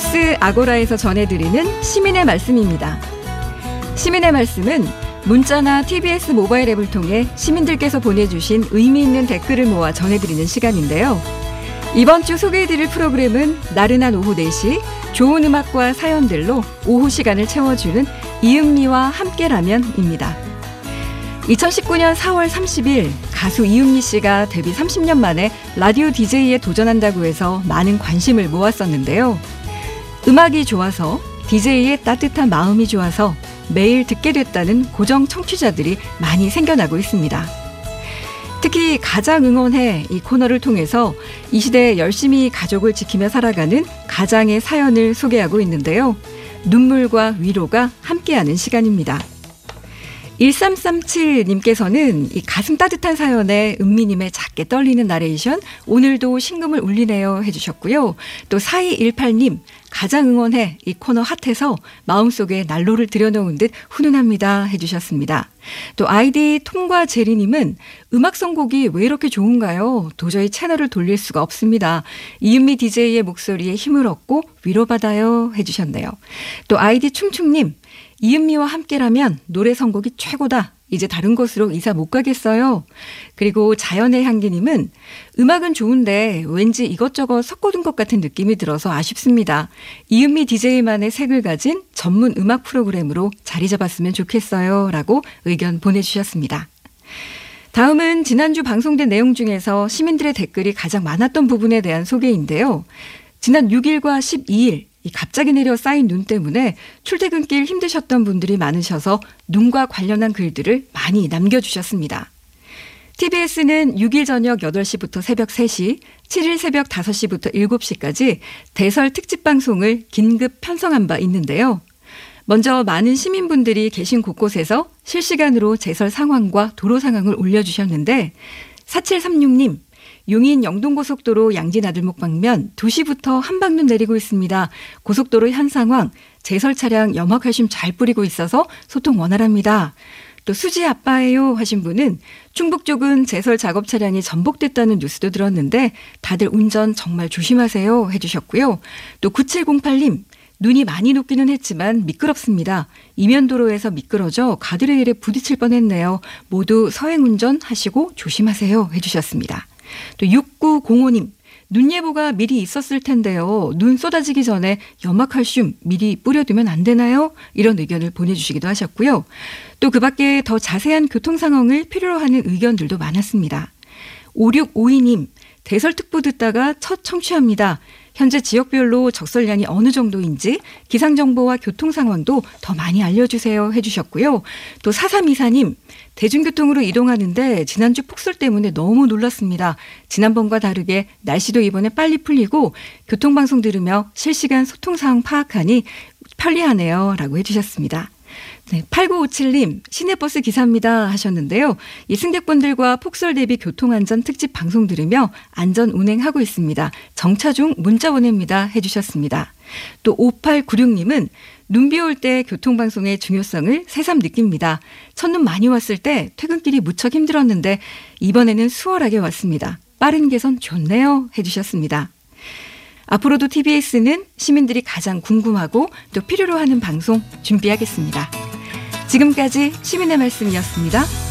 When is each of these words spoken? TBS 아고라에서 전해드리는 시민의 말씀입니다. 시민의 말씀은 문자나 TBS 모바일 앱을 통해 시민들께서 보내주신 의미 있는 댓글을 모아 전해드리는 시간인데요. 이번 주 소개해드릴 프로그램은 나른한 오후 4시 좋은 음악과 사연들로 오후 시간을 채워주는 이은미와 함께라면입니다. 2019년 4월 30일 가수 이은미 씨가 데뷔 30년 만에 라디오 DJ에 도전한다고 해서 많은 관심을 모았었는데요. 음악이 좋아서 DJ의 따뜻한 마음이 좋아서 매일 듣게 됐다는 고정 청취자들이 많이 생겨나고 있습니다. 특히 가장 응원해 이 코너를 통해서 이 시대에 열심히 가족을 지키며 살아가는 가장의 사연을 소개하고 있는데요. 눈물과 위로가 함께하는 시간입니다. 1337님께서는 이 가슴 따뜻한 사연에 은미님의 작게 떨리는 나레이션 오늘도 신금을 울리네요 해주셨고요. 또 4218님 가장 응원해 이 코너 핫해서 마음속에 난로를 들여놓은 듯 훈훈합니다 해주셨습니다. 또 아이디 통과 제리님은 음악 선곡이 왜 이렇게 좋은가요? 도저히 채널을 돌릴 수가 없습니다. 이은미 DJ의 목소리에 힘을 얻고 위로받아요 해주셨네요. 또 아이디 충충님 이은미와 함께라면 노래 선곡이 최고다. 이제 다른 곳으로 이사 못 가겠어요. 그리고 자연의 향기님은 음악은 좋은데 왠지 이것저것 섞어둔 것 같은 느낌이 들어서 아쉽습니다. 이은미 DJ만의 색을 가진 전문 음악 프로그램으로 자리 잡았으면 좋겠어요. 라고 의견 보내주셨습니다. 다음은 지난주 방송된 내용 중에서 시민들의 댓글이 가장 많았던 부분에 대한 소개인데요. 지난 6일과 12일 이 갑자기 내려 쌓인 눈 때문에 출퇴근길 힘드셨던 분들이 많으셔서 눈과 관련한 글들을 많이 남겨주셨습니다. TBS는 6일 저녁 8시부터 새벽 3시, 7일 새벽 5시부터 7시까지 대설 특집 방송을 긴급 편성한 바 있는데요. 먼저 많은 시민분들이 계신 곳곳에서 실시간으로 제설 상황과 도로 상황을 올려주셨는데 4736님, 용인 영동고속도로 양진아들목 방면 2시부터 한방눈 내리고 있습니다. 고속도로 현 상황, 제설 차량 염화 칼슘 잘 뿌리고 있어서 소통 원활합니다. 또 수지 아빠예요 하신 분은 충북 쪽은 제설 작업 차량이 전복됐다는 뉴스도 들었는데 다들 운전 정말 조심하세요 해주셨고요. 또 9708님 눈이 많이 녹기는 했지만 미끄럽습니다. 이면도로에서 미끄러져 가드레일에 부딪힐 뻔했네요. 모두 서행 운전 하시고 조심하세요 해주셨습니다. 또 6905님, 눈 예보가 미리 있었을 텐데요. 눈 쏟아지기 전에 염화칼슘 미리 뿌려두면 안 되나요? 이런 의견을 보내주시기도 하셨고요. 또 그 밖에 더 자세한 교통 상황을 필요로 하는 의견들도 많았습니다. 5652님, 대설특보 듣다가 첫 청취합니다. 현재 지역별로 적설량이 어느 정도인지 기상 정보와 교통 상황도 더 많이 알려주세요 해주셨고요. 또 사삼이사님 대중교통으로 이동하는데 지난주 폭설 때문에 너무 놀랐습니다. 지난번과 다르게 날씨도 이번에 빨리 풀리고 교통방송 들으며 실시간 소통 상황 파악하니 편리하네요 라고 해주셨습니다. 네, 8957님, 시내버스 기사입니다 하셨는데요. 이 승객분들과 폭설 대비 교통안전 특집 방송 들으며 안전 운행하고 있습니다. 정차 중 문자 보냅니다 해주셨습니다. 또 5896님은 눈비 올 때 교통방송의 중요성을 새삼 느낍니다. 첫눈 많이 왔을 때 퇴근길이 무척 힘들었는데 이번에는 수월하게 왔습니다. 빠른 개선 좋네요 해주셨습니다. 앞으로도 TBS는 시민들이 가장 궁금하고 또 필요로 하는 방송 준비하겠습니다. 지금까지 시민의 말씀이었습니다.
TBS 0.00 0.36
아고라에서 0.40 0.96
전해드리는 0.96 1.82
시민의 1.82 2.24
말씀입니다. 2.24 2.98
시민의 3.96 4.32
말씀은 4.32 4.88
문자나 5.24 5.82
TBS 5.82 6.32
모바일 6.32 6.70
앱을 6.70 6.90
통해 6.90 7.28
시민들께서 7.36 8.00
보내주신 8.00 8.64
의미 8.70 9.02
있는 9.02 9.26
댓글을 9.26 9.66
모아 9.66 9.92
전해드리는 9.92 10.46
시간인데요. 10.46 11.20
이번 11.94 12.24
주 12.24 12.38
소개해드릴 12.38 12.88
프로그램은 12.88 13.58
나른한 13.74 14.14
오후 14.14 14.34
4시 14.34 14.80
좋은 15.12 15.44
음악과 15.44 15.92
사연들로 15.92 16.64
오후 16.86 17.10
시간을 17.10 17.46
채워주는 17.46 18.06
이은미와 18.40 19.08
함께라면입니다. 19.08 20.34
2019년 21.42 22.14
4월 22.14 22.48
30일 22.48 23.10
가수 23.32 23.66
이은미 23.66 24.00
씨가 24.00 24.48
데뷔 24.48 24.72
30년 24.72 25.18
만에 25.18 25.50
라디오 25.76 26.10
DJ에 26.10 26.58
도전한다고 26.58 27.24
해서 27.24 27.62
많은 27.66 27.98
관심을 27.98 28.48
모았었는데요. 28.48 29.38
음악이 30.28 30.64
좋아서 30.64 31.20
DJ의 31.48 32.02
따뜻한 32.04 32.48
마음이 32.48 32.86
좋아서 32.86 33.34
매일 33.68 34.06
듣게 34.06 34.32
됐다는 34.32 34.92
고정 34.92 35.26
청취자들이 35.26 35.96
많이 36.20 36.50
생겨나고 36.50 36.96
있습니다. 36.98 37.46
특히 38.60 38.98
가장 38.98 39.44
응원해 39.44 40.04
이 40.10 40.20
코너를 40.20 40.60
통해서 40.60 41.14
이 41.50 41.60
시대에 41.60 41.96
열심히 41.96 42.50
가족을 42.50 42.92
지키며 42.92 43.30
살아가는 43.30 43.84
가장의 44.06 44.60
사연을 44.60 45.14
소개하고 45.14 45.60
있는데요. 45.62 46.14
눈물과 46.66 47.36
위로가 47.38 47.90
함께하는 48.02 48.56
시간입니다. 48.56 49.18
1337님께서는 50.40 52.34
이 52.34 52.42
가슴 52.42 52.76
따뜻한 52.76 53.14
사연에 53.14 53.76
은미님의 53.80 54.30
작게 54.30 54.68
떨리는 54.68 55.06
나레이션 55.06 55.60
오늘도 55.86 56.38
신금을 56.38 56.80
울리네요 56.80 57.42
해주셨고요. 57.44 58.14
또 58.48 58.56
4218님 58.58 59.58
가장 59.90 60.28
응원해 60.28 60.78
이 60.86 60.94
코너 60.94 61.22
핫해서 61.22 61.76
마음속에 62.04 62.64
난로를 62.66 63.08
들여놓은 63.08 63.58
듯 63.58 63.70
훈훈합니다 63.90 64.64
해주셨습니다. 64.64 65.50
또 65.96 66.08
아이디 66.08 66.60
통과 66.64 67.06
제리님은 67.06 67.76
음악 68.14 68.36
선곡이 68.36 68.90
왜 68.92 69.04
이렇게 69.04 69.28
좋은가요? 69.28 70.10
도저히 70.16 70.48
채널을 70.48 70.88
돌릴 70.88 71.18
수가 71.18 71.42
없습니다. 71.42 72.02
이은미 72.40 72.76
DJ의 72.76 73.22
목소리에 73.22 73.74
힘을 73.74 74.06
얻고 74.06 74.42
위로받아요 74.64 75.52
해주셨네요. 75.56 76.10
또 76.68 76.78
아이디 76.78 77.10
충충님 77.10 77.74
이은미와 78.20 78.66
함께라면 78.66 79.40
노래 79.46 79.74
선곡이 79.74 80.12
최고다. 80.16 80.72
이제 80.90 81.06
다른 81.06 81.34
곳으로 81.34 81.70
이사 81.70 81.94
못 81.94 82.06
가겠어요. 82.10 82.84
그리고 83.36 83.74
자연의 83.74 84.24
향기님은 84.24 84.90
음악은 85.38 85.74
좋은데 85.74 86.44
왠지 86.46 86.86
이것저것 86.86 87.42
섞어둔 87.42 87.82
것 87.82 87.96
같은 87.96 88.20
느낌이 88.20 88.56
들어서 88.56 88.92
아쉽습니다. 88.92 89.68
이은미 90.08 90.46
DJ만의 90.46 91.10
색을 91.10 91.42
가진 91.42 91.82
전문 91.94 92.34
음악 92.36 92.64
프로그램으로 92.64 93.30
자리 93.44 93.68
잡았으면 93.68 94.12
좋겠어요. 94.12 94.90
라고 94.90 95.22
의견 95.44 95.80
보내주셨습니다. 95.80 96.68
다음은 97.72 98.24
지난주 98.24 98.64
방송된 98.64 99.08
내용 99.08 99.32
중에서 99.32 99.86
시민들의 99.86 100.34
댓글이 100.34 100.74
가장 100.74 101.04
많았던 101.04 101.46
부분에 101.46 101.80
대한 101.80 102.04
소개인데요. 102.04 102.84
지난 103.38 103.68
6일과 103.68 104.18
12일 104.18 104.89
이 105.02 105.10
갑자기 105.10 105.52
내려 105.52 105.76
쌓인 105.76 106.08
눈 106.08 106.24
때문에 106.24 106.76
출퇴근길 107.04 107.64
힘드셨던 107.64 108.24
분들이 108.24 108.56
많으셔서 108.56 109.20
눈과 109.48 109.86
관련한 109.86 110.32
글들을 110.32 110.88
많이 110.92 111.28
남겨주셨습니다. 111.28 112.30
TBS는 113.16 113.96
6일 113.96 114.24
저녁 114.24 114.60
8시부터 114.60 115.20
새벽 115.20 115.48
3시, 115.48 116.00
7일 116.28 116.56
새벽 116.56 116.88
5시부터 116.88 117.54
7시까지 117.54 118.38
대설 118.72 119.10
특집 119.10 119.44
방송을 119.44 120.04
긴급 120.10 120.60
편성한 120.62 121.06
바 121.06 121.18
있는데요. 121.18 121.82
먼저 122.46 122.82
많은 122.82 123.14
시민분들이 123.14 123.90
계신 123.90 124.22
곳곳에서 124.22 124.88
실시간으로 125.04 125.76
제설 125.76 126.10
상황과 126.10 126.72
도로 126.76 126.98
상황을 126.98 127.34
올려주셨는데 127.36 128.32
4736님, 128.86 129.78
용인 130.28 130.64
영동고속도로 130.64 131.54
양진아들목 131.54 132.18
방면 132.18 132.72
2시부터 132.76 133.40
한방눈 133.40 133.86
내리고 133.86 134.16
있습니다. 134.16 134.70
고속도로 135.02 135.50
현 135.50 135.68
상황, 135.68 136.10
제설 136.42 136.74
차량 136.74 137.14
염화 137.14 137.38
칼슘 137.38 137.68
잘 137.70 137.92
뿌리고 137.92 138.24
있어서 138.24 138.66
소통 138.86 139.20
원활합니다. 139.20 139.94
또 140.44 140.52
수지 140.52 140.84
아빠예요 140.84 141.54
하신 141.54 141.82
분은 141.82 142.18
충북 142.52 142.84
쪽은 142.84 143.26
제설 143.26 143.58
작업 143.58 143.86
차량이 143.86 144.22
전복됐다는 144.22 144.98
뉴스도 144.98 145.30
들었는데 145.30 145.92
다들 146.22 146.48
운전 146.52 146.94
정말 146.94 147.28
조심하세요 147.28 148.10
해주셨고요. 148.10 148.80
또 149.20 149.30
9708님 149.30 150.24
눈이 150.58 150.84
많이 150.84 151.14
녹기는 151.14 151.48
했지만 151.48 152.04
미끄럽습니다. 152.04 152.86
이면도로에서 153.16 153.90
미끄러져 153.90 154.58
가드레일에 154.60 155.14
부딪힐 155.14 155.56
뻔했네요. 155.56 156.20
모두 156.48 156.90
서행 156.90 157.24
운전 157.24 157.60
하시고 157.62 158.10
조심하세요 158.14 158.90
해주셨습니다. 158.92 159.66
또 160.18 160.26
6905님, 160.26 161.30
눈 161.72 161.92
예보가 161.92 162.32
미리 162.32 162.58
있었을 162.58 163.00
텐데요. 163.00 163.70
눈 163.76 163.96
쏟아지기 163.96 164.42
전에 164.42 164.80
염화칼슘 165.04 165.74
미리 165.82 166.16
뿌려두면 166.16 166.66
안 166.66 166.82
되나요? 166.82 167.32
이런 167.54 167.78
의견을 167.78 168.10
보내주시기도 168.10 168.66
하셨고요. 168.66 169.24
또 169.78 169.90
그 169.90 170.00
밖에 170.00 170.42
더 170.44 170.58
자세한 170.58 171.08
교통 171.08 171.36
상황을 171.36 171.84
필요로 171.84 172.18
하는 172.18 172.42
의견들도 172.44 172.98
많았습니다. 172.98 173.72
5652님, 174.34 175.28
대설특보 175.64 176.22
듣다가 176.22 176.74
첫 176.80 177.04
청취합니다. 177.04 177.80
현재 178.14 178.40
지역별로 178.40 179.10
적설량이 179.10 179.66
어느 179.66 179.92
정도인지 179.92 180.60
기상 180.88 181.16
정보와 181.16 181.56
교통 181.58 181.92
상황도 181.92 182.42
더 182.60 182.74
많이 182.74 183.02
알려주세요 183.02 183.72
해주셨고요. 183.72 184.42
또 184.82 184.92
사삼이사님 184.92 185.76
대중교통으로 186.14 186.82
이동하는데 186.82 187.64
지난주 187.64 188.02
폭설 188.02 188.34
때문에 188.34 188.72
너무 188.72 189.06
놀랐습니다. 189.06 189.76
지난번과 190.08 190.58
다르게 190.58 191.06
날씨도 191.22 191.60
이번에 191.60 191.88
빨리 191.88 192.18
풀리고 192.18 192.74
교통방송 193.08 193.62
들으며 193.62 194.10
실시간 194.14 194.64
소통 194.64 194.96
상황 194.96 195.22
파악하니 195.22 195.84
편리하네요 196.36 197.16
라고 197.18 197.38
해주셨습니다. 197.38 198.10
네, 198.72 198.82
8957님, 198.90 199.80
시내버스 199.90 200.40
기사입니다 200.42 201.08
하셨는데요. 201.10 201.76
이 202.08 202.16
승객분들과 202.16 202.96
폭설 202.96 203.34
대비 203.34 203.56
교통안전 203.56 204.22
특집 204.22 204.52
방송 204.52 204.86
들으며 204.86 205.30
안전 205.50 205.90
운행하고 205.90 206.40
있습니다. 206.40 206.90
정차 207.14 207.52
중 207.52 207.74
문자 207.76 208.10
보냅니다 208.10 208.64
해주셨습니다. 208.64 209.52
또 210.02 210.16
5896님은 210.16 211.28
눈비 211.68 212.00
올 212.00 212.16
때 212.16 212.42
교통방송의 212.42 213.18
중요성을 213.18 213.84
새삼 213.86 214.18
느낍니다. 214.18 214.80
첫눈 215.14 215.44
많이 215.44 215.68
왔을 215.68 215.96
때 215.96 216.30
퇴근길이 216.36 216.80
무척 216.80 217.14
힘들었는데 217.14 217.78
이번에는 218.18 218.68
수월하게 218.68 219.18
왔습니다. 219.18 219.78
빠른 219.98 220.28
개선 220.28 220.58
좋네요 220.58 221.28
해주셨습니다. 221.38 222.10
앞으로도 223.10 223.48
TBS는 223.48 224.24
시민들이 224.36 224.82
가장 224.82 225.20
궁금하고 225.20 225.88
또 226.14 226.20
필요로 226.22 226.56
하는 226.56 226.80
방송 226.80 227.20
준비하겠습니다. 227.42 228.30
지금까지 229.08 229.72
시민의 229.82 230.16
말씀이었습니다. 230.16 231.29